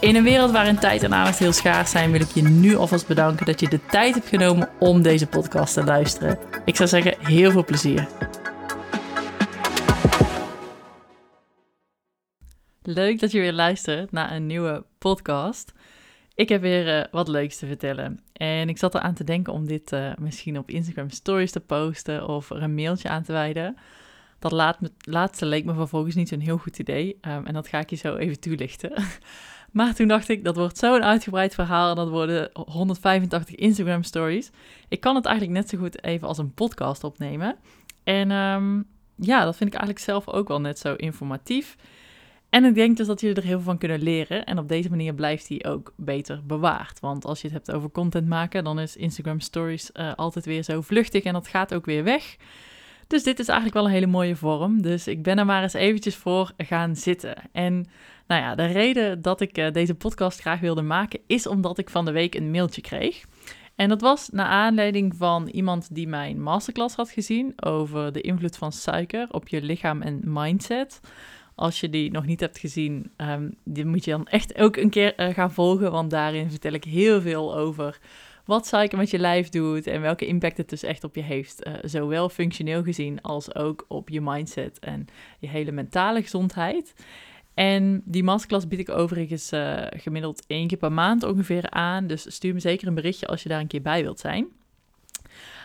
[0.00, 3.06] In een wereld waarin tijd en aandacht heel schaars zijn, wil ik je nu alvast
[3.06, 6.38] bedanken dat je de tijd hebt genomen om deze podcast te luisteren.
[6.64, 8.08] Ik zou zeggen, heel veel plezier.
[12.82, 15.72] Leuk dat je weer luistert naar een nieuwe podcast.
[16.34, 18.20] Ik heb weer uh, wat leuks te vertellen.
[18.32, 22.28] En ik zat eraan te denken om dit uh, misschien op Instagram Stories te posten
[22.28, 23.76] of er een mailtje aan te wijden.
[24.38, 27.18] Dat laatste leek me vervolgens niet zo'n heel goed idee.
[27.28, 28.92] Um, en dat ga ik je zo even toelichten.
[29.72, 34.50] Maar toen dacht ik, dat wordt zo'n uitgebreid verhaal en dat worden 185 Instagram stories.
[34.88, 37.56] Ik kan het eigenlijk net zo goed even als een podcast opnemen.
[38.04, 41.76] En um, ja, dat vind ik eigenlijk zelf ook wel net zo informatief.
[42.50, 44.44] En ik denk dus dat jullie er heel veel van kunnen leren.
[44.44, 47.00] En op deze manier blijft die ook beter bewaard.
[47.00, 50.62] Want als je het hebt over content maken, dan is Instagram Stories uh, altijd weer
[50.62, 52.36] zo vluchtig en dat gaat ook weer weg.
[53.06, 54.82] Dus dit is eigenlijk wel een hele mooie vorm.
[54.82, 57.34] Dus ik ben er maar eens eventjes voor gaan zitten.
[57.52, 57.86] En
[58.30, 61.90] nou ja, de reden dat ik uh, deze podcast graag wilde maken is omdat ik
[61.90, 63.24] van de week een mailtje kreeg.
[63.74, 68.56] En dat was naar aanleiding van iemand die mijn masterclass had gezien over de invloed
[68.56, 71.00] van suiker op je lichaam en mindset.
[71.54, 74.90] Als je die nog niet hebt gezien, um, die moet je dan echt ook een
[74.90, 77.98] keer uh, gaan volgen, want daarin vertel ik heel veel over
[78.44, 81.66] wat suiker met je lijf doet en welke impact het dus echt op je heeft.
[81.66, 85.06] Uh, zowel functioneel gezien als ook op je mindset en
[85.38, 86.94] je hele mentale gezondheid.
[87.60, 92.06] En die masterclass bied ik overigens uh, gemiddeld één keer per maand ongeveer aan.
[92.06, 94.46] Dus stuur me zeker een berichtje als je daar een keer bij wilt zijn.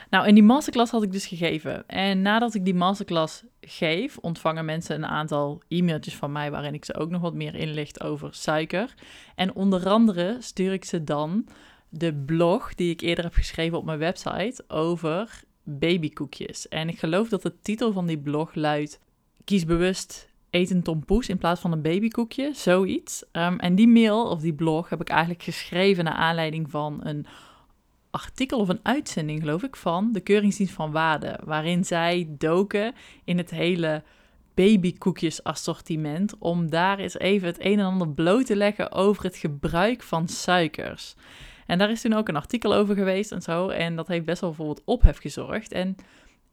[0.10, 1.88] Nou, in die masterclass had ik dus gegeven.
[1.88, 6.86] En nadat ik die masterclass geef, ontvangen mensen een aantal e-mailtjes van mij waarin ik
[6.86, 8.94] ze ook nog wat meer inlicht over suiker.
[9.36, 11.48] En onder andere stuur ik ze dan
[11.90, 16.68] de blog die ik eerder heb geschreven op mijn website over babykoekjes.
[16.68, 19.00] En ik geloof dat de titel van die blog luidt:
[19.44, 23.24] Kies bewust eet een tompoes in plaats van een babykoekje, zoiets.
[23.32, 27.26] Um, en die mail of die blog heb ik eigenlijk geschreven naar aanleiding van een
[28.12, 32.94] artikel of een uitzending, geloof ik, van de Keuringsdienst van Waarde, waarin zij doken
[33.24, 34.04] in het hele
[34.54, 39.38] babykoekjes assortiment om daar eens even het een en ander bloot te leggen over het
[39.38, 41.16] gebruik van suikers.
[41.66, 43.70] En daar is toen ook een artikel over geweest en zo.
[43.70, 45.72] En dat heeft best wel voor wat ophef gezorgd.
[45.72, 45.96] En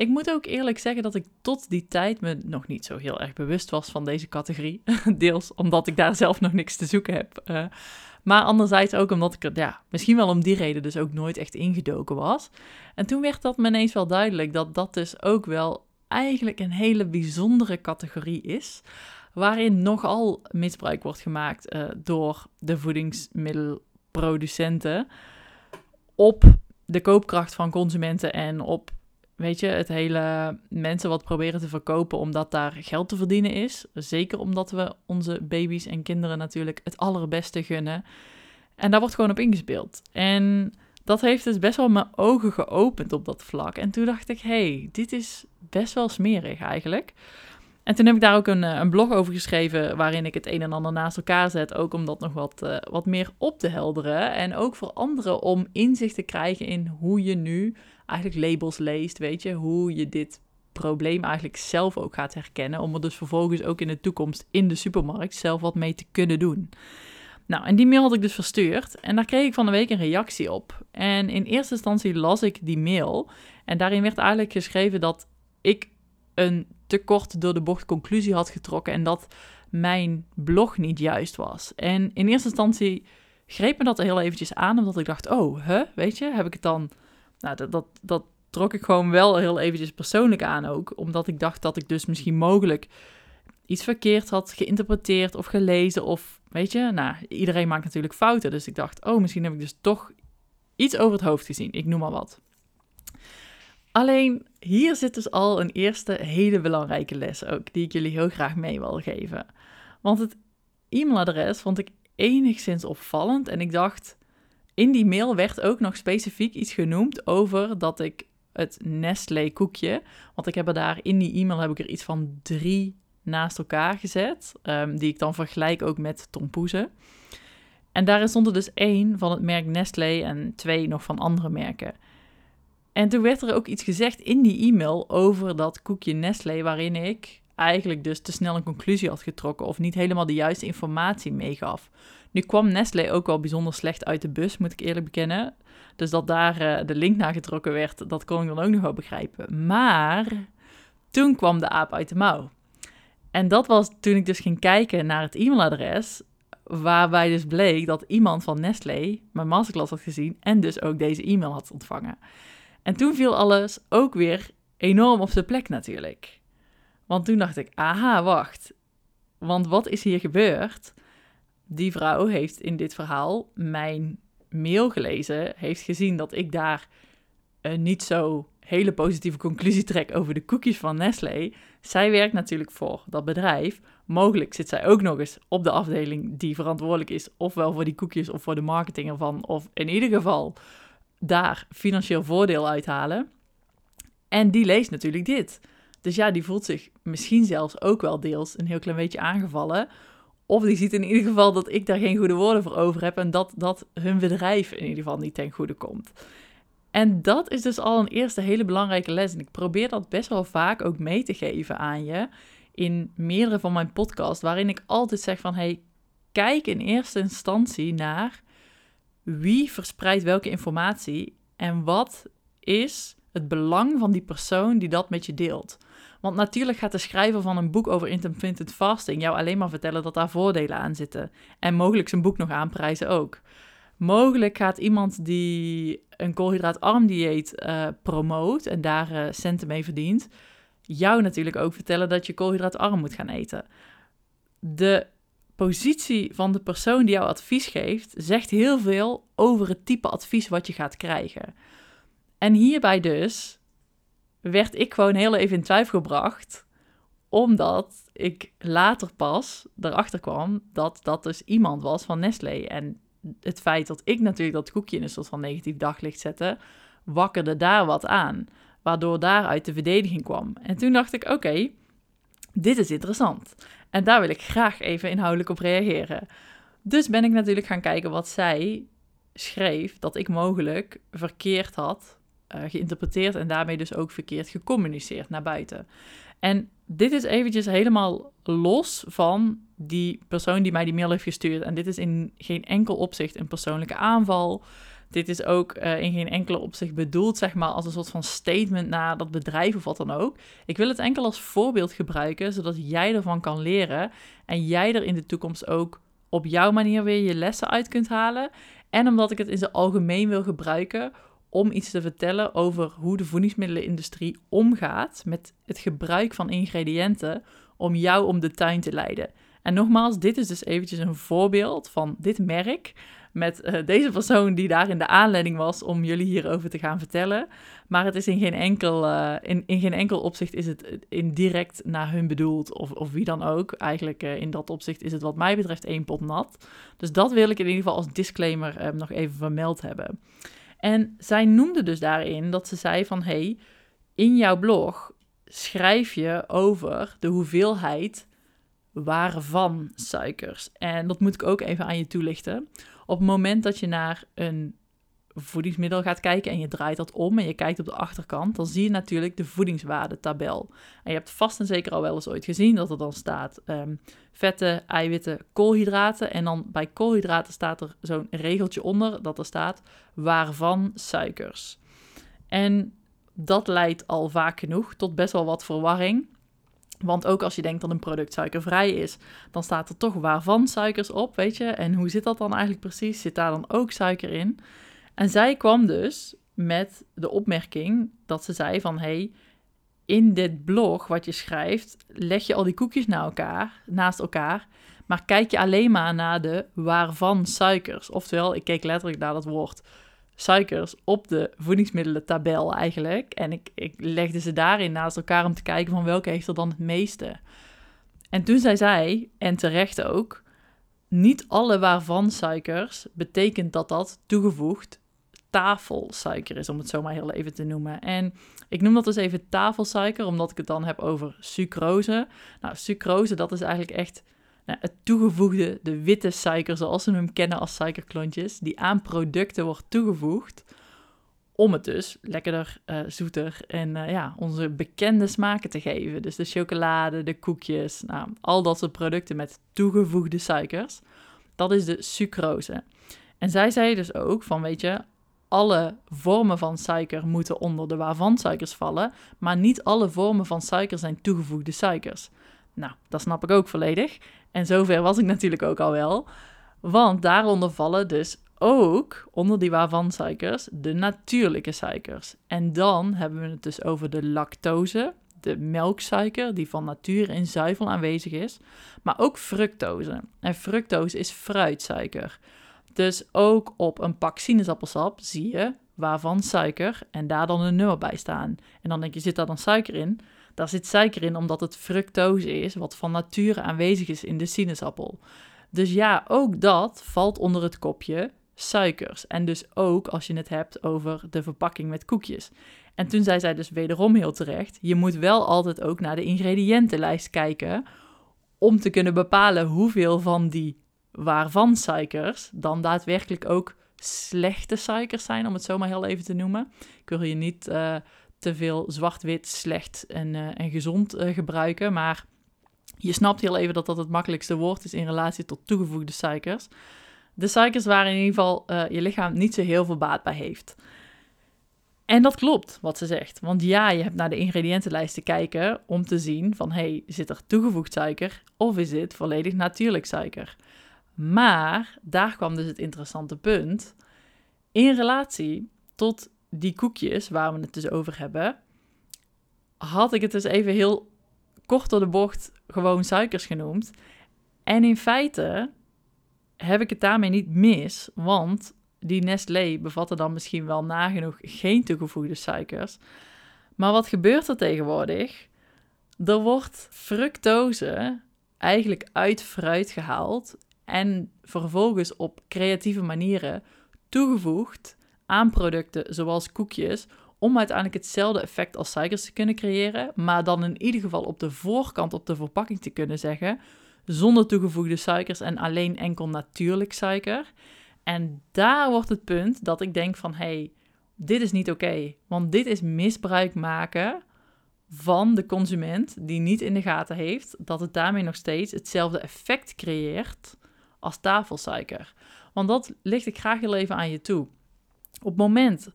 [0.03, 3.21] ik moet ook eerlijk zeggen dat ik tot die tijd me nog niet zo heel
[3.21, 4.83] erg bewust was van deze categorie.
[5.17, 7.43] Deels omdat ik daar zelf nog niks te zoeken heb.
[7.51, 7.65] Uh,
[8.23, 11.37] maar anderzijds ook omdat ik er, ja, misschien wel om die reden dus ook nooit
[11.37, 12.51] echt ingedoken was.
[12.95, 16.73] En toen werd dat me ineens wel duidelijk dat dat dus ook wel eigenlijk een
[16.73, 18.83] hele bijzondere categorie is.
[19.33, 25.09] Waarin nogal misbruik wordt gemaakt uh, door de voedingsmiddel producenten
[26.15, 26.45] op
[26.85, 28.91] de koopkracht van consumenten en op,
[29.43, 33.85] weet je, het hele mensen wat proberen te verkopen omdat daar geld te verdienen is.
[33.95, 38.05] Zeker omdat we onze baby's en kinderen natuurlijk het allerbeste gunnen.
[38.75, 40.03] En daar wordt gewoon op ingespeeld.
[40.13, 40.73] En
[41.05, 43.77] dat heeft dus best wel mijn ogen geopend op dat vlak.
[43.77, 47.13] En toen dacht ik, hey, dit is best wel smerig eigenlijk.
[47.83, 50.47] En toen heb ik daar ook een, eh, een, blog over geschreven waarin ik het
[50.47, 51.75] een en ander naast elkaar zet.
[51.75, 54.35] Ook om dat nog wat, uh, wat meer op te helderen.
[54.35, 57.75] En ook voor anderen om inzicht te krijgen in hoe je nu
[58.13, 59.19] eigenlijk labels leest.
[59.19, 60.41] Weet je, hoe je dit
[60.73, 62.81] probleem eigenlijk zelf ook gaat herkennen.
[62.81, 66.05] Om er dus vervolgens ook in de toekomst in de supermarkt zelf wat mee te
[66.11, 66.69] kunnen doen.
[67.47, 69.01] Nou, en die mail had ik dus verstuurd.
[69.01, 70.85] En daar kreeg ik van de week een reactie op.
[70.91, 73.31] En in eerste instantie las ik die mail.
[73.65, 75.27] En daarin werd eigenlijk geschreven dat
[75.61, 75.89] ik
[76.35, 79.27] een te kort door de bocht conclusie had getrokken en dat
[79.71, 81.75] mijn blog niet juist was.
[81.75, 83.05] En in eerste instantie
[83.47, 86.53] greep me dat heel eventjes aan, omdat ik dacht, oh, hè, weet je, heb ik
[86.53, 86.91] het dan...
[87.43, 91.63] Nou, dat, dat, trok ik gewoon wel heel eventjes persoonlijk aan ook, omdat ik dacht
[91.63, 92.89] dat ik dus misschien mogelijk
[93.67, 98.51] iets verkeerd had geïnterpreteerd of gelezen of, weet je, nou, iedereen maakt natuurlijk fouten.
[98.51, 100.13] Dus ik dacht, oh, misschien heb ik dus toch
[100.77, 102.41] iets over het hoofd gezien, ik noem maar wat.
[103.93, 108.29] Alleen hier zit dus al een eerste hele belangrijke les ook, die ik jullie heel
[108.29, 109.47] graag mee wil geven.
[110.01, 110.37] Want het
[110.89, 114.17] e-mailadres vond ik enigszins opvallend en ik dacht,
[114.75, 120.03] in die mail werd ook nog specifiek iets genoemd over dat ik het Nestlé koekje,
[120.35, 123.59] want ik heb er daar in die e-mail heb ik er iets van drie naast
[123.59, 126.91] elkaar gezet, um, die ik dan vergelijk ook met tompoezen.
[127.93, 131.49] En daarin stond er dus één van het merk Nestlé en twee nog van andere
[131.49, 131.95] merken.
[132.93, 136.97] En toen werd er ook iets gezegd in die e-mail over dat koekje Nestlé, waarin
[136.97, 141.33] ik eigenlijk dus te snel een conclusie had getrokken of niet helemaal de juiste informatie
[141.33, 141.91] meegaf.
[142.33, 145.55] Nu kwam Nestlé ook wel bijzonder slecht uit de bus, moet ik eerlijk bekennen.
[145.97, 148.81] Dus dat daar uh, de link naar getrokken werd, dat kon ik dan ook nog
[148.81, 149.67] wel begrijpen.
[149.67, 150.27] Maar
[151.11, 152.51] toen kwam de aap uit de mouw.
[153.31, 156.23] En dat was toen ik dus ging kijken naar het e-mailadres,
[156.63, 161.23] waarbij dus bleek dat iemand van Nestlé mijn masterclass had gezien en dus ook deze
[161.23, 162.19] e-mail had ontvangen.
[162.83, 166.41] En toen viel alles ook weer enorm op zijn plek natuurlijk.
[167.07, 168.73] Want toen dacht ik, aha, wacht.
[169.39, 170.95] Want wat is hier gebeurd?
[171.75, 174.19] Die vrouw heeft in dit verhaal mijn
[174.51, 176.89] mail gelezen, heeft gezien dat ik daar
[177.61, 181.53] een niet zo hele positieve conclusie trek over de koekjes van Nestlé.
[181.81, 183.81] Zij werkt natuurlijk voor dat bedrijf.
[184.05, 187.95] Mogelijk zit zij ook nog eens op de afdeling die verantwoordelijk is, ofwel voor die
[187.95, 190.55] koekjes of voor de marketing ervan, of in ieder geval
[191.19, 193.31] daar financieel voordeel uithalen.
[194.29, 195.61] En die leest natuurlijk dit.
[196.01, 199.89] Dus ja, die voelt zich misschien zelfs ook wel deels een heel klein beetje aangevallen.
[200.53, 203.19] Of die ziet in ieder geval dat ik daar geen goede woorden voor over heb
[203.19, 206.13] en dat, dat hun bedrijf in ieder geval niet ten goede komt.
[206.91, 209.33] En dat is dus al een eerste hele belangrijke les.
[209.33, 212.29] En ik probeer dat best wel vaak ook mee te geven aan je
[212.75, 215.81] in meerdere van mijn podcasts, waarin ik altijd zeg van hey,
[216.33, 218.43] kijk in eerste instantie naar
[219.23, 222.27] wie verspreidt welke informatie en wat
[222.61, 225.79] is het belang van die persoon die dat met je deelt.
[226.23, 230.03] Want natuurlijk gaat de schrijver van een boek over intermittent fasting jou alleen maar vertellen
[230.03, 231.31] dat daar voordelen aan zitten.
[231.59, 233.41] En mogelijk zijn boek nog aanprijzen ook.
[233.97, 240.29] Mogelijk gaat iemand die een koolhydraatarm dieet uh, promoot en daar uh, centen mee verdient,
[240.81, 243.65] jou natuurlijk ook vertellen dat je koolhydraatarm moet gaan eten.
[244.59, 245.07] De
[245.57, 250.49] positie van de persoon die jou advies geeft, zegt heel veel over het type advies
[250.49, 251.55] wat je gaat krijgen.
[252.39, 253.61] En hierbij dus
[254.43, 256.67] werd ik gewoon heel even in twijfel gebracht,
[257.29, 262.65] omdat ik later pas erachter kwam dat dat dus iemand was van Nestlé.
[262.67, 263.01] En
[263.41, 266.59] het feit dat ik natuurlijk dat koekje in een soort van negatief daglicht zette,
[267.05, 268.47] wakkerde daar wat aan,
[268.83, 270.53] waardoor daaruit de verdediging kwam.
[270.63, 271.71] En toen dacht ik, oké,
[272.53, 273.55] dit is interessant.
[273.91, 276.27] En daar wil ik graag even inhoudelijk op reageren.
[276.83, 278.87] Dus ben ik natuurlijk gaan kijken wat zij
[279.35, 282.19] schreef dat ik mogelijk verkeerd had
[282.55, 285.87] uh, geïnterpreteerd en daarmee dus ook verkeerd gecommuniceerd naar buiten.
[286.39, 291.63] En dit is eventjes helemaal los van die persoon die mij die mail heeft gestuurd.
[291.63, 294.65] En dit is in geen enkel opzicht een persoonlijke aanval.
[295.11, 298.23] Dit is ook uh, in geen enkele opzicht bedoeld, zeg maar, als een soort van
[298.23, 300.37] statement naar dat bedrijf of wat dan ook.
[300.67, 304.11] Ik wil het enkel als voorbeeld gebruiken, zodat jij ervan kan leren
[304.45, 308.09] en jij er in de toekomst ook op jouw manier weer je lessen uit kunt
[308.09, 308.51] halen.
[308.91, 311.13] En omdat ik het in zijn algemeen wil gebruiken
[311.53, 317.43] om iets te vertellen over hoe de voedingsmiddelenindustrie omgaat met het gebruik van ingrediënten
[317.77, 319.31] om jou om de tuin te leiden.
[319.63, 322.93] En nogmaals, dit is dus eventjes een voorbeeld van dit merk
[323.33, 326.99] met uh, deze persoon die daar in de aanleiding was om jullie hierover te gaan
[326.99, 327.49] vertellen.
[327.89, 332.13] Maar het is in geen enkel, uh, in, geen enkel opzicht is het indirect naar
[332.13, 333.73] hun bedoeld of, of wie dan ook.
[333.73, 336.67] Eigenlijk uh, in dat opzicht is het wat mij betreft één pot nat.
[336.97, 340.19] Dus dat wil ik in ieder geval als disclaimer nog even vermeld hebben.
[340.83, 343.59] En zij noemde dus daarin dat ze zei van hey,
[344.15, 345.13] in jouw blog
[345.45, 348.27] schrijf je over de hoeveelheid
[348.93, 350.73] waarvan suikers.
[350.73, 352.69] En dat moet ik ook even aan je toelichten.
[353.07, 354.77] Op het moment dat je naar een
[355.35, 358.67] voedingsmiddel gaat kijken en je draait dat om en je kijkt op de achterkant, dan
[358.67, 360.69] zie je natuurlijk de voedingswaardetabel.
[361.05, 363.61] En je hebt vast en zeker al wel eens ooit gezien dat er dan staat
[363.67, 364.01] um,
[364.33, 366.33] vetten, eiwitten, koolhydraten.
[366.33, 369.83] En dan bij koolhydraten staat er zo'n regeltje onder dat er staat
[370.15, 371.79] waarvan suikers.
[372.49, 372.95] En
[373.33, 376.31] dat leidt al vaak genoeg tot best wel wat verwarring.
[376.99, 379.17] Want ook als je denkt dat een product suikervrij is,
[379.51, 381.65] dan staat er toch waarvan suikers op, weet je?
[381.65, 383.21] En hoe zit dat dan eigenlijk precies?
[383.21, 384.59] Zit daar dan ook suiker in?
[385.15, 388.99] En zij kwam dus met de opmerking dat ze zei van...
[388.99, 389.33] hey,
[390.05, 394.69] in dit blog wat je schrijft, leg je al die koekjes naar elkaar, naast elkaar...
[395.07, 398.11] maar kijk je alleen maar naar de waarvan suikers.
[398.11, 399.83] Oftewel, ik keek letterlijk naar dat woord
[400.35, 403.33] suikers op de voedingsmiddelen tabel eigenlijk.
[403.33, 406.55] En ik, ik legde ze daarin naast elkaar om te kijken van welke heeft er
[406.55, 407.37] dan het meeste.
[408.31, 410.43] En toen zei zij, en terecht ook,
[411.09, 415.01] niet alle waarvan suikers betekent dat dat toegevoegd
[415.53, 418.01] tafelsuiker is, om het zo maar heel even te noemen.
[418.01, 418.35] En
[418.69, 422.27] ik noem dat dus even tafelsuiker, omdat ik het dan heb over sucrose.
[422.61, 424.23] Nou, sucrose, dat is eigenlijk echt
[424.67, 429.65] nou, het toegevoegde, de witte suiker, zoals we hem kennen als suikerklontjes, die aan producten
[429.65, 430.65] wordt toegevoegd
[431.55, 436.23] om het dus lekkerder, uh, zoeter en uh, ja, onze bekende smaken te geven.
[436.23, 441.01] Dus de chocolade, de koekjes, nou, al dat soort producten met toegevoegde suikers.
[441.55, 442.85] Dat is de sucrose.
[443.39, 445.01] En zij zei dus ook van, weet je,
[445.53, 450.61] alle vormen van suiker moeten onder de waarvan suikers vallen, maar niet alle vormen van
[450.61, 452.31] suiker zijn toegevoegde suikers.
[452.75, 454.19] Nou, dat snap ik ook volledig.
[454.51, 456.27] En zover was ik natuurlijk ook al wel.
[456.81, 462.35] Want daaronder vallen dus ook onder die waarvan suikers de natuurlijke suikers.
[462.47, 467.47] En dan hebben we het dus over de lactose, de melksuiker die van nature in
[467.47, 468.59] zuivel aanwezig is,
[469.03, 470.21] maar ook fructose.
[470.41, 472.39] En fructose is fruitsuiker.
[472.93, 477.99] Dus ook op een pak sinaasappelsap zie je waarvan suiker en daar dan een nummer
[477.99, 478.57] bij staan.
[478.83, 480.21] En dan denk je, zit daar dan suiker in?
[480.55, 484.47] Daar zit suiker in omdat het fructose is, wat van nature aanwezig is in de
[484.47, 485.19] sinaasappel.
[485.71, 489.27] Dus ja, ook dat valt onder het kopje suikers.
[489.27, 492.51] En dus ook als je het hebt over de verpakking met koekjes.
[492.95, 496.25] En toen zei zij dus wederom heel terecht: je moet wel altijd ook naar de
[496.25, 497.85] ingrediëntenlijst kijken.
[498.59, 500.82] Om te kunnen bepalen hoeveel van die
[501.13, 506.35] waarvan suikers dan daadwerkelijk ook slechte suikers zijn, om het zo maar heel even te
[506.35, 506.73] noemen.
[506.81, 507.97] Ik wil je niet uh,
[508.39, 512.25] te veel zwart-wit, slecht en, uh, en gezond uh, gebruiken, maar
[512.97, 516.69] je snapt heel even dat dat het makkelijkste woord is in relatie tot toegevoegde suikers.
[517.35, 520.75] De suikers waar in ieder geval je lichaam niet zo heel veel baat bij heeft.
[522.05, 523.41] En dat klopt wat ze zegt.
[523.41, 527.31] Want ja, je hebt naar de ingrediëntenlijst te kijken om te zien van hey, zit
[527.31, 530.57] er toegevoegd suiker of is dit volledig natuurlijk suiker?
[531.31, 533.95] Maar daar kwam dus het interessante punt.
[534.73, 538.59] In relatie tot die koekjes waar we het dus over hebben,
[539.77, 541.11] had ik het dus even heel
[541.67, 543.91] kort door de bocht gewoon suikers genoemd.
[544.65, 545.71] En in feite
[546.57, 551.85] heb ik het daarmee niet mis, want die Nestlé bevatten dan misschien wel nagenoeg geen
[551.85, 552.99] toegevoegde suikers.
[553.75, 555.49] Maar wat gebeurt er tegenwoordig?
[556.25, 558.21] Er wordt fructose
[558.59, 563.63] eigenlijk uit fruit gehaald en vervolgens op creatieve manieren
[564.09, 564.97] toegevoegd
[565.27, 567.07] aan producten zoals koekjes
[567.39, 571.39] om uiteindelijk hetzelfde effect als suikers te kunnen creëren, maar dan in ieder geval op
[571.39, 573.61] de voorkant op de verpakking te kunnen zeggen
[574.05, 577.53] zonder toegevoegde suikers en alleen enkel natuurlijk suiker.
[578.03, 580.73] En daar wordt het punt dat ik denk van hey,
[581.15, 584.23] dit is niet oké, want dit is misbruik maken
[584.89, 589.19] van de consument die niet in de gaten heeft dat het daarmee nog steeds hetzelfde
[589.19, 590.57] effect creëert
[591.03, 592.15] als tafelsuiker.
[592.53, 594.47] Want dat licht ik graag heel even aan je toe.
[595.23, 595.93] Op het moment,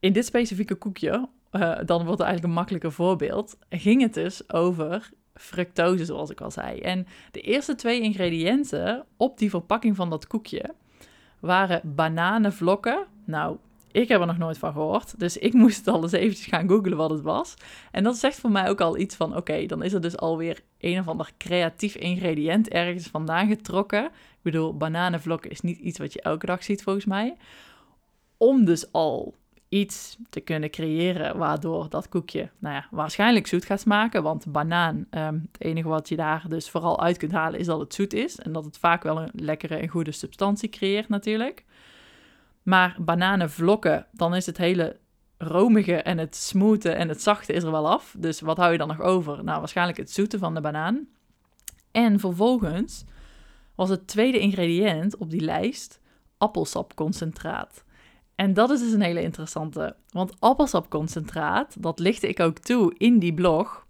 [0.00, 4.52] in dit specifieke koekje, uh, dan wordt het eigenlijk een makkelijker voorbeeld, ging het dus
[4.52, 6.80] over fructose, zoals ik al zei.
[6.80, 10.74] En de eerste twee ingrediënten op die verpakking van dat koekje
[11.40, 13.06] waren bananenvlokken.
[13.24, 13.56] Nou,
[13.92, 15.18] ik heb er nog nooit van gehoord.
[15.18, 17.54] Dus ik moest het al eens eventjes gaan googlen wat het was.
[17.90, 19.36] En dat zegt voor mij ook al iets van...
[19.36, 24.04] oké, dan is er dus alweer een of ander creatief ingrediënt ergens vandaan getrokken.
[24.04, 27.36] Ik bedoel, bananenvlokken is niet iets wat je elke dag ziet volgens mij.
[28.36, 29.34] Om dus al
[29.68, 34.22] iets te kunnen creëren waardoor dat koekje nou ja, waarschijnlijk zoet gaat smaken.
[34.22, 37.80] Want banaan, um, het enige wat je daar dus vooral uit kunt halen is dat
[37.80, 38.38] het zoet is.
[38.38, 41.64] En dat het vaak wel een lekkere en goede substantie creëert natuurlijk.
[42.62, 44.96] Maar bananenvlokken, dan is het hele
[45.38, 48.14] romige en het smoothe en het zachte is er wel af.
[48.18, 49.44] Dus wat hou je dan nog over?
[49.44, 51.08] Nou, waarschijnlijk het zoete van de banaan.
[51.90, 53.04] En vervolgens
[53.74, 56.00] was het tweede ingrediënt op die lijst
[56.38, 57.84] appelsapconcentraat.
[58.34, 63.18] En dat is dus een hele interessante, want appelsapconcentraat, dat lichtte ik ook toe in
[63.18, 63.86] die blog,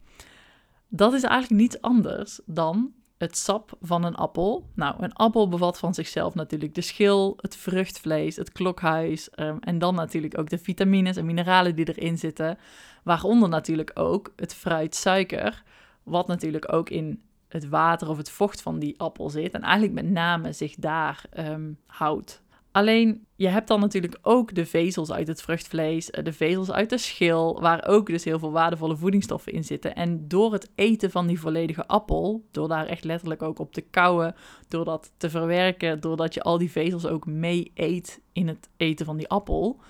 [0.88, 4.70] dat is eigenlijk niets anders dan het sap van een appel.
[4.74, 9.78] Nou, een appel bevat van zichzelf natuurlijk de schil, het vruchtvlees, het klokhuis um, en
[9.78, 12.58] dan natuurlijk ook de vitamines en mineralen die erin zitten.
[13.02, 15.62] Waaronder natuurlijk ook het fruitsuiker,
[16.02, 19.94] wat natuurlijk ook in het water of het vocht van die appel zit en eigenlijk
[19.94, 22.42] met name zich daar um, houdt.
[22.76, 26.90] Alleen je hebt dan natuurlijk ook de vezels uit het vruchtvlees, eh, de vezels uit
[26.90, 29.94] de schil, waar ook dus heel veel waardevolle voedingsstoffen in zitten.
[29.94, 33.80] En door het eten van die volledige appel, door daar echt letterlijk ook op te
[33.80, 34.34] kauwen,
[34.68, 39.06] door dat te verwerken, doordat je al die vezels ook mee eet in het eten
[39.06, 39.80] van die appel,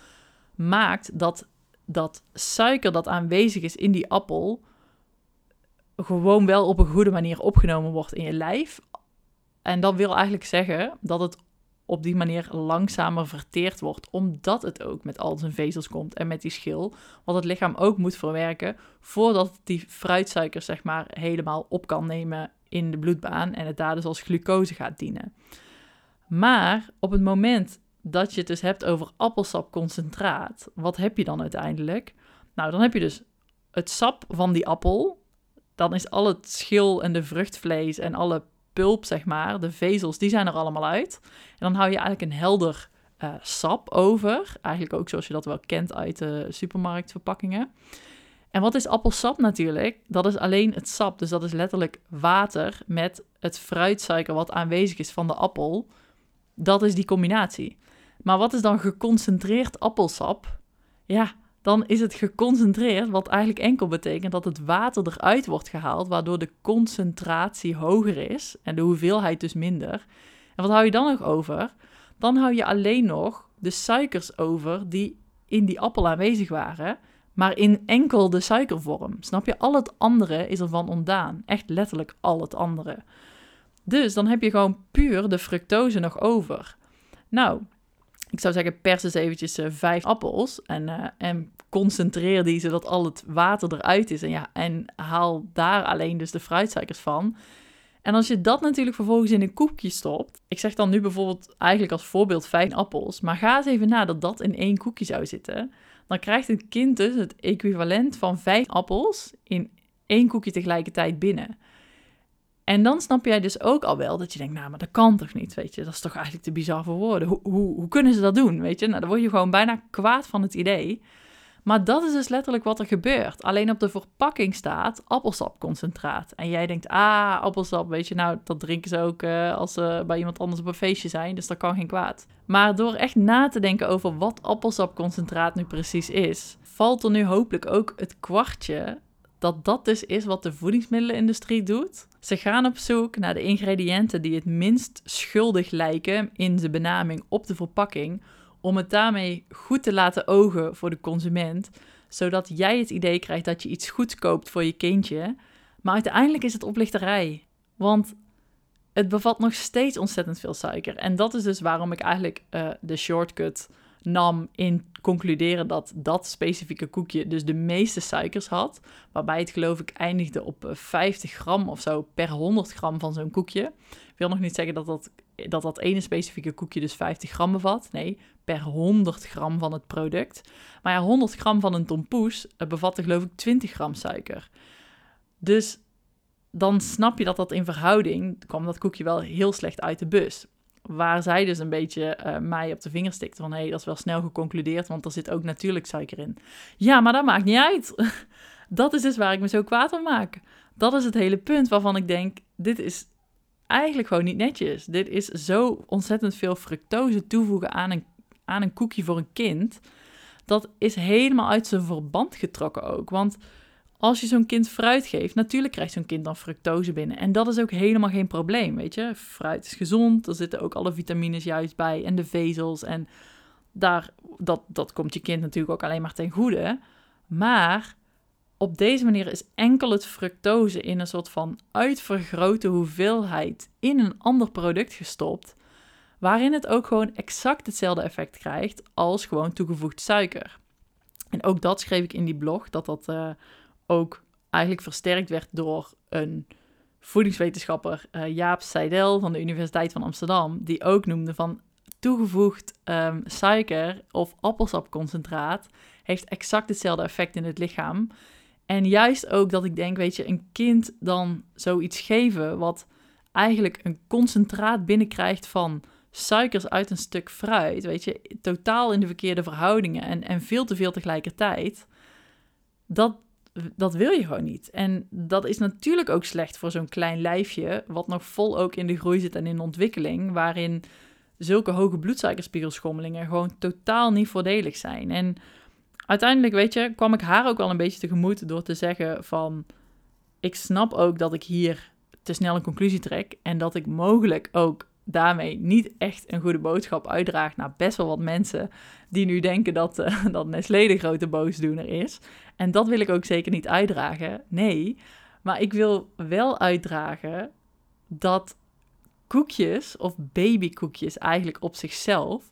[0.54, 1.48] maakt dat
[1.84, 4.60] dat suiker dat aanwezig is in die appel
[5.96, 8.80] gewoon wel op een goede manier opgenomen wordt in je lijf.
[9.62, 11.36] En dat wil eigenlijk zeggen dat het
[11.86, 16.26] op die manier langzamer verteerd wordt, omdat het ook met al zijn vezels komt en
[16.26, 21.66] met die schil, wat het lichaam ook moet verwerken voordat die fruitsuikers zeg maar helemaal
[21.68, 25.34] op kan nemen in de bloedbaan en het daar dus als glucose gaat dienen.
[26.28, 31.40] Maar op het moment dat je het dus hebt over appelsapconcentraat, wat heb je dan
[31.40, 32.14] uiteindelijk?
[32.54, 33.22] Nou, dan heb je dus
[33.70, 35.24] het sap van die appel.
[35.74, 38.42] Dan is al het schil en de vruchtvlees en alle
[38.76, 41.20] pulp, zeg maar, de vezels, die zijn er allemaal uit.
[41.22, 42.88] En dan hou je eigenlijk een helder
[43.24, 44.56] uh, sap over.
[44.62, 47.70] Eigenlijk ook zoals je dat wel kent uit de supermarktverpakkingen.
[48.50, 49.98] En wat is appelsap natuurlijk?
[50.06, 51.18] Dat is alleen het sap.
[51.18, 55.86] Dus dat is letterlijk water met het fruitsuiker wat aanwezig is van de appel.
[56.54, 57.76] Dat is die combinatie.
[58.22, 60.58] Maar wat is dan geconcentreerd appelsap?
[61.04, 61.34] Ja,
[61.66, 66.38] dan is het geconcentreerd, wat eigenlijk enkel betekent dat het water eruit wordt gehaald, waardoor
[66.38, 70.06] de concentratie hoger is en de hoeveelheid dus minder.
[70.54, 71.74] En wat hou je dan nog over?
[72.18, 76.98] Dan hou je alleen nog de suikers over die in die appel aanwezig waren,
[77.32, 79.16] maar in enkel de suikervorm.
[79.20, 79.58] Snap je?
[79.58, 81.42] Al het andere is ervan ontdaan.
[81.46, 82.98] Echt letterlijk al het andere.
[83.84, 86.76] Dus dan heb je gewoon puur de fructose nog over.
[87.28, 87.60] Nou,
[88.30, 92.84] ik zou zeggen, pers eens eventjes uh, vijf appels en, uh, en concentreer die zodat
[92.84, 94.22] al het water eruit is.
[94.22, 97.36] En, ja, en haal daar alleen dus de fruitsuikers van.
[98.02, 100.42] En als je dat natuurlijk vervolgens in een koekje stopt.
[100.48, 103.20] Ik zeg dan nu bijvoorbeeld eigenlijk als voorbeeld vijf appels.
[103.20, 105.72] Maar ga eens even na dat dat in één koekje zou zitten.
[106.06, 109.70] Dan krijgt een kind dus het equivalent van vijf appels in
[110.06, 111.58] één koekje tegelijkertijd binnen.
[112.64, 115.16] En dan snap jij dus ook al wel dat je denkt, nou, maar dat kan
[115.16, 115.84] toch niet, weet je.
[115.84, 117.28] Dat is toch eigenlijk te bizar voor woorden.
[117.28, 118.86] Hoe, hoe, hoe kunnen ze dat doen, weet je?
[118.86, 121.02] Nou, dan word je gewoon bijna kwaad van het idee.
[121.66, 123.42] Maar dat is dus letterlijk wat er gebeurt.
[123.42, 126.32] Alleen op de verpakking staat appelsapconcentraat.
[126.32, 130.04] En jij denkt, ah, appelsap, weet je, nou, dat drinken ze ook uh, als ze
[130.06, 131.34] bij iemand anders op een feestje zijn.
[131.34, 132.26] Dus dat kan geen kwaad.
[132.44, 137.24] Maar door echt na te denken over wat appelsapconcentraat nu precies is, valt er nu
[137.24, 138.98] hopelijk ook het kwartje
[139.38, 142.06] dat dat dus is wat de voedingsmiddelenindustrie doet.
[142.20, 147.22] Ze gaan op zoek naar de ingrediënten die het minst schuldig lijken in de benaming
[147.28, 148.22] op de verpakking,
[148.66, 151.70] om het daarmee goed te laten ogen voor de consument,
[152.08, 155.36] zodat jij het idee krijgt dat je iets goeds koopt voor je kindje.
[155.82, 158.14] Maar uiteindelijk is het oplichterij, want
[158.92, 160.96] het bevat nog steeds ontzettend veel suiker.
[160.96, 163.68] En dat is dus waarom ik eigenlijk uh, de shortcut
[164.02, 168.80] nam in concluderen dat dat specifieke koekje dus de meeste suikers had.
[169.12, 173.12] Waarbij het geloof ik eindigde op 50 eh, gram of zo per 100 gram van
[173.12, 173.72] zo'n koekje.
[173.90, 177.52] Ik wil nog niet zeggen dat dat, dat dat ene specifieke koekje dus 50 gram
[177.52, 177.88] bevat.
[177.92, 180.40] Nee, per 100 gram van het product.
[180.82, 184.50] Maar ja, 100 gram van een tompoes eh, bevatte geloof ik 20 gram suiker.
[185.38, 185.78] Dus
[186.50, 190.06] dan snap je dat dat in verhouding kwam dat koekje wel heel slecht uit de
[190.06, 190.46] bus.
[190.82, 193.52] Waar zij dus een beetje uh, mij op de vinger stikt van...
[193.52, 196.36] hé, hey, dat is wel snel geconcludeerd, want er zit ook natuurlijk suiker in.
[196.76, 197.94] Ja, maar dat maakt niet uit.
[198.68, 200.40] dat is dus waar ik me zo kwaad van maak.
[200.74, 202.38] Dat is het hele punt waarvan ik denk...
[202.56, 203.06] dit is
[203.66, 204.84] eigenlijk gewoon niet netjes.
[204.84, 208.04] Dit is zo ontzettend veel fructose toevoegen aan een,
[208.46, 209.80] aan een koekje voor een kind...
[210.44, 213.10] dat is helemaal uit zijn verband getrokken ook.
[213.10, 213.36] Want
[213.98, 217.16] als je zo'n kind fruit geeft, natuurlijk krijgt zo'n kind dan fructose binnen.
[217.16, 219.12] En dat is ook helemaal geen probleem, weet je.
[219.14, 222.84] Fruit is gezond, er zitten ook alle vitamines juist bij en de vezels.
[222.84, 223.08] En
[223.72, 226.78] daar, dat, dat komt je kind natuurlijk ook alleen maar ten goede.
[227.26, 227.96] Maar
[228.56, 234.14] op deze manier is enkel het fructose in een soort van uitvergrote hoeveelheid in een
[234.18, 235.56] ander product gestopt,
[236.26, 240.58] waarin het ook gewoon exact hetzelfde effect krijgt als gewoon toegevoegd suiker.
[241.30, 243.30] En ook dat schreef ik in die blog, dat dat uh,
[243.86, 246.46] ook eigenlijk versterkt werd door een
[247.00, 251.60] voedingswetenschapper, uh, Jaap Seidel van de Universiteit van Amsterdam, die ook noemde van
[251.98, 255.66] toegevoegd um, suiker of appelsapconcentraat
[256.02, 258.08] heeft exact hetzelfde effect in het lichaam.
[258.64, 262.86] En juist ook dat ik denk, weet je, een kind dan zoiets geven wat
[263.32, 265.82] eigenlijk een concentraat binnenkrijgt van
[266.16, 270.64] suikers uit een stuk fruit, weet je, totaal in de verkeerde verhoudingen en, en veel
[270.64, 271.86] te veel tegelijkertijd,
[272.86, 273.16] dat,
[273.76, 274.70] dat wil je gewoon niet.
[274.70, 278.86] En dat is natuurlijk ook slecht voor zo'n klein lijfje, wat nog vol ook in
[278.86, 280.82] de groei zit en in ontwikkeling, waarin
[281.38, 285.10] zulke hoge bloedsuikerspiegelschommelingen gewoon totaal niet voordelig zijn.
[285.10, 285.34] En
[286.06, 289.64] uiteindelijk, weet je, kwam ik haar ook wel een beetje tegemoet door te zeggen van,
[290.40, 291.90] ik snap ook dat ik hier
[292.22, 296.58] te snel een conclusie trek en dat ik mogelijk ook daarmee niet echt een goede
[296.58, 298.70] boodschap uitdraagt naar best wel wat mensen
[299.08, 302.18] die nu denken dat, uh, dat Nestlé de grote boosdoener is.
[302.56, 304.42] En dat wil ik ook zeker niet uitdragen.
[304.48, 304.98] Nee,
[305.42, 307.50] maar ik wil wel uitdragen
[308.06, 308.56] dat
[309.26, 312.50] koekjes of babykoekjes eigenlijk op zichzelf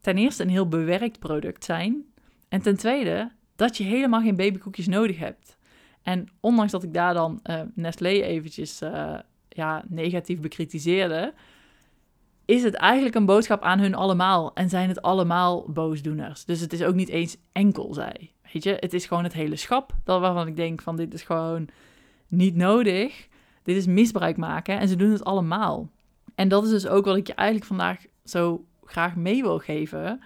[0.00, 2.04] ten eerste een heel bewerkt product zijn.
[2.48, 5.58] En ten tweede dat je helemaal geen babykoekjes nodig hebt.
[6.02, 11.34] En ondanks dat ik daar dan uh, Nestlé eventjes uh, ja, negatief bekritiseerde,
[12.50, 16.44] is het eigenlijk een boodschap aan hun allemaal en zijn het allemaal boosdoeners.
[16.44, 18.32] Dus het is ook niet eens enkel zij.
[18.52, 21.22] Weet je, het is gewoon het hele schap dat waarvan ik denk van dit is
[21.22, 21.68] gewoon
[22.28, 23.28] niet nodig.
[23.62, 25.90] Dit is misbruik maken en ze doen het allemaal.
[26.34, 30.20] En dat is dus ook wat ik je eigenlijk vandaag zo graag mee wil geven.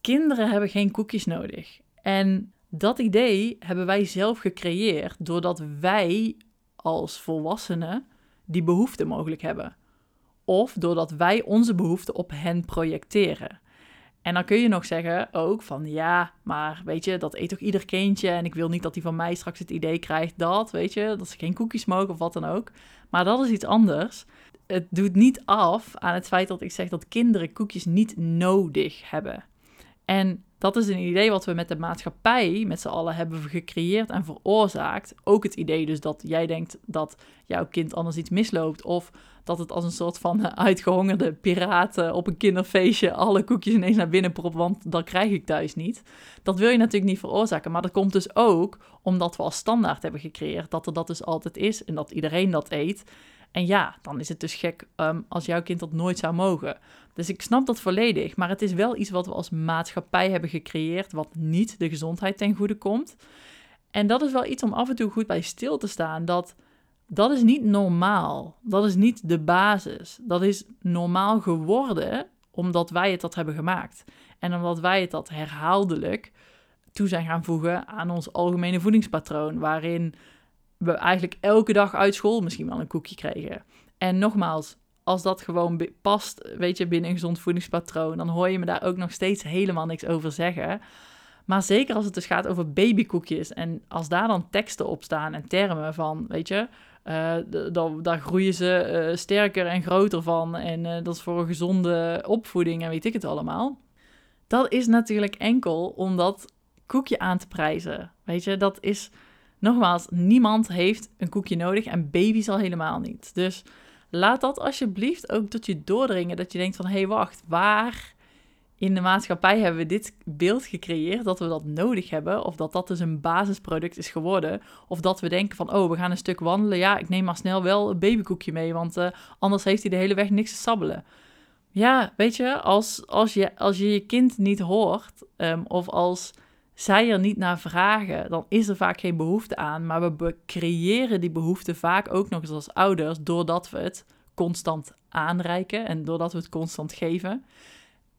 [0.00, 1.80] Kinderen hebben geen koekjes nodig.
[2.02, 6.36] En dat idee hebben wij zelf gecreëerd doordat wij
[6.76, 8.06] als volwassenen
[8.44, 9.76] die behoefte mogelijk hebben.
[10.44, 13.60] Of doordat wij onze behoefte op hen projecteren.
[14.22, 17.58] En dan kun je nog zeggen ook van ja, maar weet je, dat eet toch
[17.58, 20.70] ieder kindje en ik wil niet dat hij van mij straks het idee krijgt dat,
[20.70, 22.70] weet je, dat ze geen koekjes mogen of wat dan ook.
[23.10, 24.24] Maar dat is iets anders.
[24.66, 29.10] Het doet niet af aan het feit dat ik zeg dat kinderen koekjes niet nodig
[29.10, 29.44] hebben.
[30.04, 34.10] En dat is een idee wat we met de maatschappij met z'n allen hebben gecreëerd
[34.10, 35.14] en veroorzaakt.
[35.24, 38.82] Ook het idee dus dat jij denkt dat jouw kind anders iets misloopt.
[38.82, 39.10] Of
[39.44, 44.08] dat het als een soort van uitgehongerde piraten op een kinderfeestje alle koekjes ineens naar
[44.08, 46.02] binnen propt, want dat krijg ik thuis niet.
[46.42, 47.70] Dat wil je natuurlijk niet veroorzaken.
[47.70, 51.24] Maar dat komt dus ook omdat we als standaard hebben gecreëerd dat er dat dus
[51.24, 53.04] altijd is en dat iedereen dat eet.
[53.50, 56.78] En ja, dan is het dus gek um, als jouw kind dat nooit zou mogen.
[57.14, 60.50] Dus ik snap dat volledig, maar het is wel iets wat we als maatschappij hebben
[60.50, 63.16] gecreëerd, wat niet de gezondheid ten goede komt.
[63.90, 66.54] En dat is wel iets om af en toe goed bij stil te staan, dat
[67.12, 68.56] dat is niet normaal.
[68.60, 70.18] Dat is niet de basis.
[70.22, 74.04] Dat is normaal geworden omdat wij het dat hebben gemaakt.
[74.38, 76.32] En omdat wij het dat herhaaldelijk
[76.92, 80.14] toe zijn gaan voegen aan ons algemene voedingspatroon, waarin
[80.80, 83.64] we eigenlijk elke dag uit school misschien wel een koekje kregen.
[83.98, 88.58] En nogmaals, als dat gewoon past, weet je, binnen een gezond voedingspatroon, dan hoor je
[88.58, 90.80] me daar ook nog steeds helemaal niks over zeggen.
[91.44, 95.34] Maar zeker als het dus gaat over babykoekjes en als daar dan teksten op staan
[95.34, 96.68] en termen van, weet je,
[97.04, 97.36] uh,
[98.02, 102.24] daar groeien ze uh, sterker en groter van en uh, dat is voor een gezonde
[102.26, 103.78] opvoeding en weet ik het allemaal.
[104.46, 106.52] Dat is natuurlijk enkel om dat
[106.86, 108.12] koekje aan te prijzen.
[108.24, 109.10] Weet je, dat is
[109.60, 113.34] nogmaals, niemand heeft een koekje nodig en baby's al helemaal niet.
[113.34, 113.62] Dus
[114.10, 116.36] laat dat alsjeblieft ook tot je doordringen.
[116.36, 118.14] Dat je denkt van, hé hey, wacht, waar
[118.76, 122.44] in de maatschappij hebben we dit beeld gecreëerd dat we dat nodig hebben?
[122.44, 124.62] Of dat dat dus een basisproduct is geworden?
[124.88, 126.78] Of dat we denken van, oh, we gaan een stuk wandelen.
[126.78, 129.96] Ja, ik neem maar snel wel een babykoekje mee, want uh, anders heeft hij de
[129.96, 131.04] hele weg niks te sabbelen.
[131.72, 136.30] Ja, weet je, als, als, je, als je je kind niet hoort, um, of als
[136.80, 139.86] zij er niet naar vragen, dan is er vaak geen behoefte aan.
[139.86, 144.92] Maar we creëren die behoefte vaak ook nog eens als ouders, doordat we het constant
[145.08, 147.44] aanreiken en doordat we het constant geven.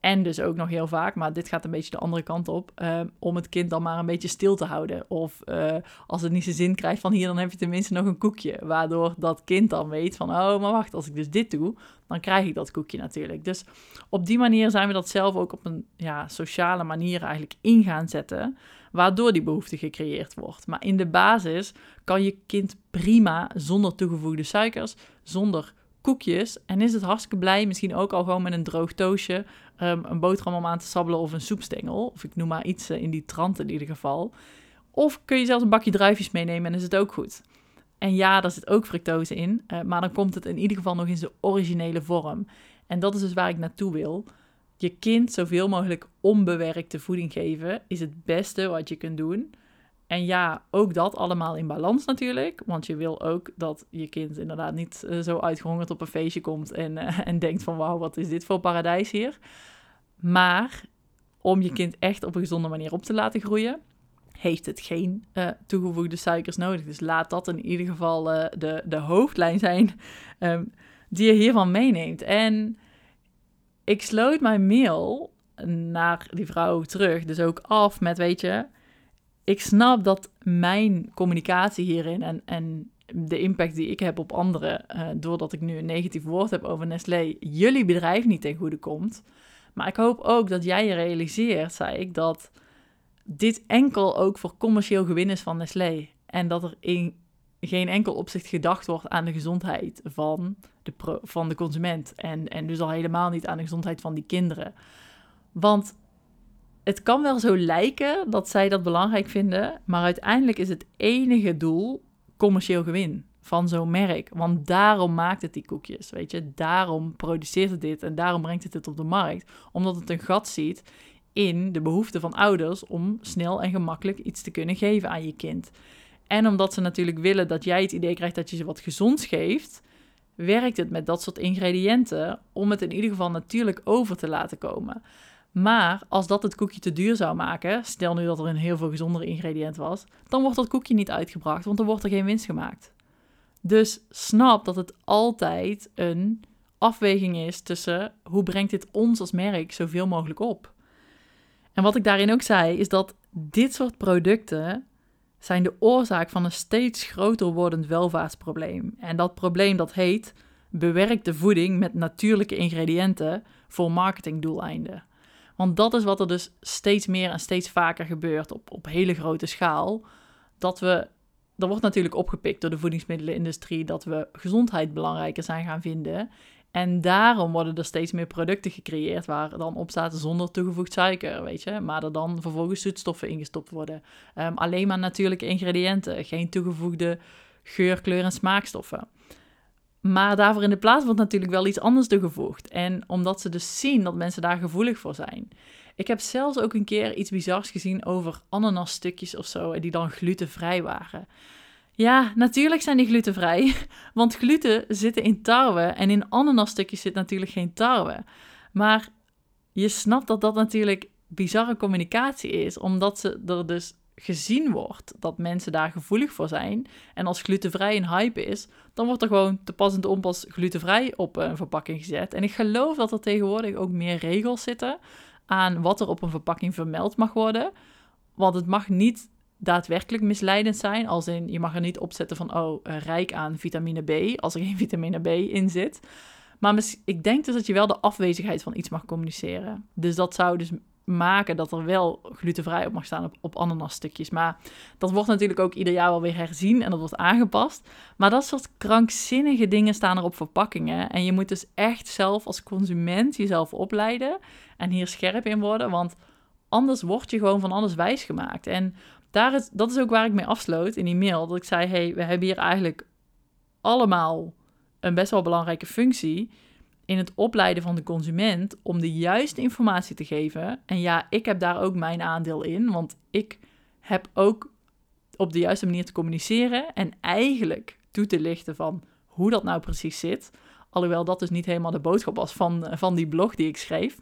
[0.01, 2.71] En dus ook nog heel vaak, maar dit gaat een beetje de andere kant op,
[2.81, 5.05] uh, om het kind dan maar een beetje stil te houden.
[5.07, 5.75] Of uh,
[6.07, 8.59] als het niet zijn zin krijgt van hier, dan heb je tenminste nog een koekje.
[8.61, 11.75] Waardoor dat kind dan weet van, oh, maar wacht, als ik dus dit doe,
[12.07, 13.45] dan krijg ik dat koekje natuurlijk.
[13.45, 13.63] Dus
[14.09, 17.83] op die manier zijn we dat zelf ook op een ja, sociale manier eigenlijk in
[17.83, 18.57] gaan zetten,
[18.91, 20.67] waardoor die behoefte gecreëerd wordt.
[20.67, 26.93] Maar in de basis kan je kind prima zonder toegevoegde suikers, zonder koekjes en is
[26.93, 29.45] het hartstikke blij, misschien ook al gewoon met een droog toosje,
[29.81, 32.11] um, een boterham om aan te sabbelen of een soepstengel.
[32.13, 34.33] Of ik noem maar iets uh, in die trant in ieder geval.
[34.91, 37.41] Of kun je zelfs een bakje druifjes meenemen en is het ook goed.
[37.97, 40.95] En ja, daar zit ook fructose in, uh, maar dan komt het in ieder geval
[40.95, 42.47] nog in zijn originele vorm.
[42.87, 44.25] En dat is dus waar ik naartoe wil.
[44.77, 49.53] Je kind zoveel mogelijk onbewerkte voeding geven is het beste wat je kunt doen.
[50.11, 52.61] En ja, ook dat allemaal in balans natuurlijk.
[52.65, 56.41] Want je wil ook dat je kind inderdaad niet uh, zo uitgehongerd op een feestje
[56.41, 59.37] komt en, uh, en denkt van wauw, wat is dit voor paradijs hier.
[60.15, 60.83] Maar
[61.41, 63.79] om je kind echt op een gezonde manier op te laten groeien,
[64.31, 66.83] heeft het geen uh, toegevoegde suikers nodig.
[66.83, 69.99] Dus laat dat in ieder geval de, de hoofdlijn zijn
[70.39, 70.73] um,
[71.09, 72.21] die je hiervan meeneemt.
[72.21, 72.77] En
[73.83, 75.33] ik sloot mijn mail
[75.65, 78.65] naar die vrouw terug, dus ook af met, weet je,
[79.43, 84.85] ik snap dat mijn communicatie hierin en, en de impact die ik heb op anderen,
[84.95, 88.77] uh, doordat ik nu een negatief woord heb over Nestlé, jullie bedrijf niet ten goede
[88.77, 89.23] komt.
[89.73, 92.51] Maar ik hoop ook dat jij je realiseert, zei ik, dat
[93.23, 96.07] dit enkel ook voor commercieel gewin is van Nestlé.
[96.25, 97.15] En dat er in
[97.59, 102.13] geen enkel opzicht gedacht wordt aan de gezondheid van de, van de consument.
[102.15, 104.73] En, en dus al helemaal niet aan de gezondheid van die kinderen.
[105.51, 105.95] Want
[106.83, 111.57] het kan wel zo lijken dat zij dat belangrijk vinden, maar uiteindelijk is het enige
[111.57, 112.03] doel
[112.37, 114.29] commercieel gewin van zo'n merk.
[114.33, 116.51] Want daarom maakt het die koekjes, weet je.
[116.55, 119.51] Daarom produceert het dit en daarom brengt het het op de markt.
[119.71, 120.83] Omdat het een gat ziet
[121.33, 125.35] in de behoefte van ouders om snel en gemakkelijk iets te kunnen geven aan je
[125.35, 125.71] kind.
[126.27, 129.25] En omdat ze natuurlijk willen dat jij het idee krijgt dat je ze wat gezonds
[129.25, 129.81] geeft,
[130.35, 134.57] werkt het met dat soort ingrediënten om het in ieder geval natuurlijk over te laten
[134.57, 135.01] komen.
[135.51, 138.77] Maar als dat het koekje te duur zou maken, stel nu dat er een heel
[138.77, 142.25] veel gezondere ingrediënt was, dan wordt dat koekje niet uitgebracht, want dan wordt er geen
[142.25, 142.93] winst gemaakt.
[143.61, 146.43] Dus snap dat het altijd een
[146.77, 150.73] afweging is tussen hoe brengt dit ons als merk zoveel mogelijk op.
[151.73, 154.85] En wat ik daarin ook zei, is dat dit soort producten
[155.39, 158.95] zijn de oorzaak van een steeds groter wordend welvaartsprobleem.
[158.99, 160.33] En dat probleem dat heet
[160.69, 165.03] bewerkte voeding met natuurlijke ingrediënten voor marketingdoeleinden.
[165.61, 169.13] Want dat is wat er dus steeds meer en steeds vaker gebeurt op, op hele
[169.13, 170.05] grote schaal.
[170.57, 171.07] Dat we,
[171.57, 176.29] er wordt natuurlijk opgepikt door de voedingsmiddelenindustrie dat we gezondheid belangrijker zijn gaan vinden.
[176.71, 181.43] En daarom worden er steeds meer producten gecreëerd waar dan op staat zonder toegevoegd suiker,
[181.43, 181.79] weet je.
[181.79, 184.03] Maar er dan vervolgens zoetstoffen ingestopt worden.
[184.35, 187.19] Ehm, alleen maar natuurlijke ingrediënten, geen toegevoegde
[187.63, 189.07] geur, kleur en smaakstoffen.
[190.01, 192.67] Maar daarvoor in de plaats wordt natuurlijk wel iets anders toegevoegd.
[192.67, 195.49] En omdat ze dus zien dat mensen daar gevoelig voor zijn.
[195.95, 200.09] Ik heb zelfs ook een keer iets bizars gezien over ananasstukjes of zo, die dan
[200.09, 201.27] glutenvrij waren.
[201.91, 203.75] Ja, natuurlijk zijn die glutenvrij,
[204.13, 208.23] want gluten zitten in tarwe en in ananasstukjes zit natuurlijk geen tarwe.
[208.71, 209.07] Maar
[209.71, 215.37] je snapt dat dat natuurlijk bizarre communicatie is, omdat ze er dus gezien wordt dat
[215.37, 216.87] mensen daar gevoelig voor zijn.
[217.13, 220.45] En als glutenvrij een hype is, dan wordt er gewoon te pas en te onpas
[220.47, 222.33] glutenvrij op een verpakking gezet.
[222.33, 224.97] En ik geloof dat er tegenwoordig ook meer regels zitten
[225.45, 227.71] aan wat er op een verpakking vermeld mag worden.
[228.35, 231.07] Want het mag niet daadwerkelijk misleidend zijn.
[231.07, 234.55] Als in, je mag er niet opzetten van, oh, eh, rijk aan vitamine B, als
[234.55, 235.99] er geen vitamine B in zit.
[236.59, 239.87] Maar ik denk dus dat je wel de afwezigheid van iets mag communiceren.
[239.93, 240.71] Dus dat zou dus
[241.11, 244.29] maken dat er wel glutenvrij op mag staan op, op ananasstukjes.
[244.29, 244.57] Maar
[244.97, 247.89] dat wordt natuurlijk ook ieder jaar wel weer herzien en dat wordt aangepast.
[248.17, 251.09] Maar dat soort krankzinnige dingen staan er op verpakkingen.
[251.09, 254.37] En je moet dus echt zelf als consument jezelf opleiden
[254.77, 255.89] en hier scherp in worden.
[255.89, 256.15] Want
[256.69, 258.67] anders word je gewoon van alles wijsgemaakt.
[258.67, 258.95] En
[259.31, 261.47] daar is, dat is ook waar ik mee afsloot in die mail.
[261.47, 263.05] Dat ik zei, hey, we hebben hier eigenlijk
[263.81, 264.53] allemaal
[264.99, 266.49] een best wel belangrijke functie
[267.05, 270.79] in het opleiden van de consument om de juiste informatie te geven.
[270.85, 273.59] En ja, ik heb daar ook mijn aandeel in, want ik
[273.99, 274.71] heb ook
[275.35, 279.79] op de juiste manier te communiceren en eigenlijk toe te lichten van hoe dat nou
[279.79, 280.51] precies zit.
[280.89, 284.21] Alhoewel dat dus niet helemaal de boodschap was van, van die blog die ik schreef.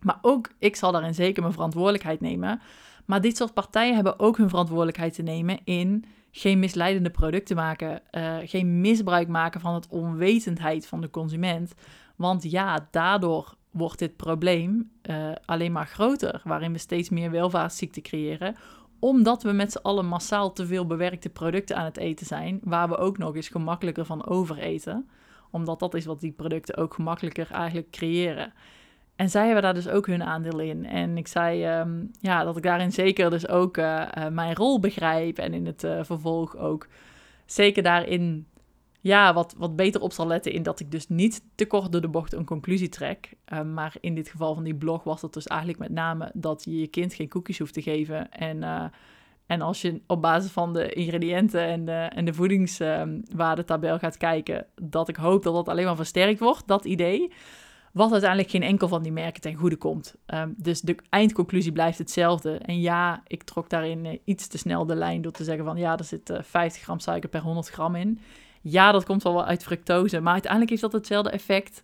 [0.00, 2.60] Maar ook ik zal daarin zeker mijn verantwoordelijkheid nemen.
[3.04, 8.02] Maar dit soort partijen hebben ook hun verantwoordelijkheid te nemen in geen misleidende producten maken,
[8.12, 11.74] uh, geen misbruik maken van het onwetendheid van de consument.
[12.16, 18.02] Want ja, daardoor wordt dit probleem uh, alleen maar groter, waarin we steeds meer welvaartsziekten
[18.02, 18.56] creëren,
[18.98, 22.88] omdat we met z'n allen massaal te veel bewerkte producten aan het eten zijn, waar
[22.88, 25.08] we ook nog eens gemakkelijker van overeten,
[25.50, 28.52] omdat dat is wat die producten ook gemakkelijker eigenlijk creëren.
[29.16, 30.86] En zij hebben daar dus ook hun aandeel in.
[30.86, 34.80] En ik zei um, ja, dat ik daarin zeker dus ook uh, uh, mijn rol
[34.80, 35.38] begrijp.
[35.38, 36.88] En in het vervolg ook
[37.46, 38.46] zeker daarin
[39.04, 40.52] ja, wat, wat beter op zal letten.
[40.52, 43.34] In dat ik dus niet te kort door de bocht een conclusie trek.
[43.44, 46.64] Ehm, maar in dit geval van die blog was het dus eigenlijk met name dat
[46.64, 48.30] je je kind geen koekjes hoeft te geven.
[48.32, 48.90] En,
[49.46, 54.66] en als je op basis van de ingrediënten en de, en de voedingswaardetabel gaat kijken,
[54.74, 57.32] dat ik hoop dat dat alleen maar versterkt wordt, dat idee.
[57.94, 60.14] Wat uiteindelijk geen enkel van die merken ten goede komt.
[60.26, 62.58] Ehm, dus de eindconclusie blijft hetzelfde.
[62.58, 65.76] En ja, ik trok daarin uh, iets te snel de lijn door te zeggen van
[65.76, 68.20] ja, er zit uh, eh, 50 gram suiker per 100 gram in.
[68.66, 71.82] Ja, dat komt wel uit fructose, maar uiteindelijk heeft dat hetzelfde effect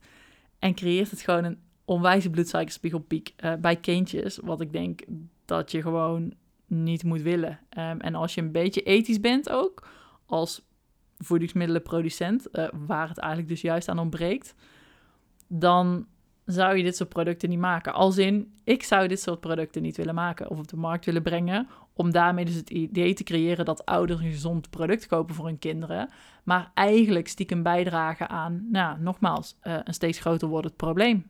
[0.58, 4.38] en creëert het gewoon een onwijze bloedsuikerspiegelpiek uh, bij kindjes.
[4.42, 5.00] Wat ik denk
[5.44, 6.32] dat je gewoon
[6.66, 7.58] niet moet willen.
[7.78, 9.88] Um, en als je een beetje ethisch bent ook,
[10.26, 10.62] als
[11.18, 12.48] voedingsmiddelenproducent,
[12.86, 14.54] waar het eigenlijk dus juist aan ontbreekt
[15.52, 16.06] dan
[16.44, 17.92] zou je dit soort producten niet maken.
[17.92, 21.22] Als in, ik zou dit soort producten niet willen maken of op de markt willen
[21.22, 21.68] brengen,
[22.00, 25.58] om daarmee dus het idee te creëren dat ouders een gezond product kopen voor hun
[25.58, 26.08] kinderen,
[26.44, 31.26] maar eigenlijk stiekem bijdragen aan, nou, nogmaals, uh, een steeds groter wordend probleem.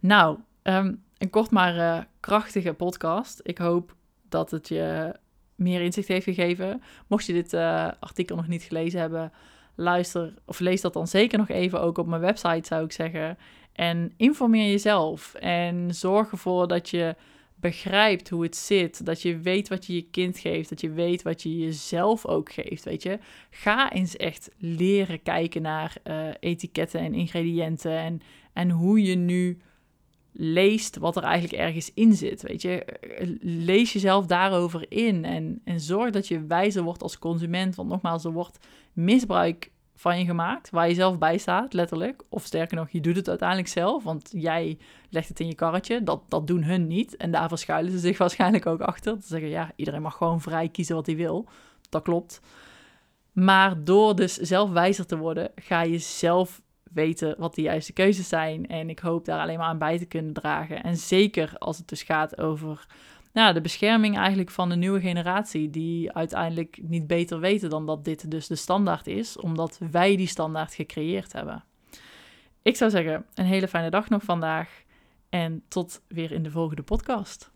[0.00, 3.40] Nou, um, een kort maar uh, krachtige podcast.
[3.42, 3.94] Ik hoop
[4.28, 5.16] dat het je
[5.54, 6.82] meer inzicht heeft gegeven.
[7.06, 9.32] Mocht je dit uh, artikel nog niet gelezen hebben,
[9.74, 13.38] luister of lees dat dan zeker nog even ook op mijn website, zou ik zeggen.
[13.72, 17.16] En informeer jezelf en zorg ervoor dat je
[17.64, 21.22] begrijpt hoe het zit, dat je weet wat je je kind geeft, dat je weet
[21.22, 23.18] wat je jezelf ook geeft, weet je.
[23.50, 28.20] Ga eens echt leren kijken naar uh, etiketten en ingrediënten en,
[28.52, 29.58] en hoe je nu
[30.32, 32.84] leest wat er eigenlijk ergens in zit, weet je.
[33.40, 38.24] Lees jezelf daarover in en, en zorg dat je wijzer wordt als consument, want nogmaals,
[38.24, 38.58] er wordt
[38.92, 42.22] misbruik van je gemaakt, waar je zelf bij staat, letterlijk.
[42.28, 44.78] Of sterker nog, je doet het uiteindelijk zelf, want jij
[45.10, 46.02] legt het in je karretje.
[46.02, 47.16] Dat, dat doen hun niet.
[47.16, 49.20] En daar verschuilen ze zich waarschijnlijk ook achter.
[49.20, 51.48] Te zeggen, ja, iedereen mag gewoon vrij kiezen wat hij wil.
[51.88, 52.40] Dat klopt.
[53.32, 58.28] Maar door dus zelf wijzer te worden, ga je zelf weten wat de juiste keuzes
[58.28, 58.66] zijn.
[58.66, 60.82] En ik hoop daar alleen maar aan bij te kunnen dragen.
[60.82, 62.86] En zeker als het dus gaat over
[63.34, 68.04] nou, de bescherming eigenlijk van de nieuwe generatie, die uiteindelijk niet beter weten dan dat
[68.04, 71.64] dit dus de standaard is, omdat wij die standaard gecreëerd hebben.
[72.62, 74.82] Ik zou zeggen, een hele fijne dag nog vandaag
[75.28, 77.53] en tot weer in de volgende podcast.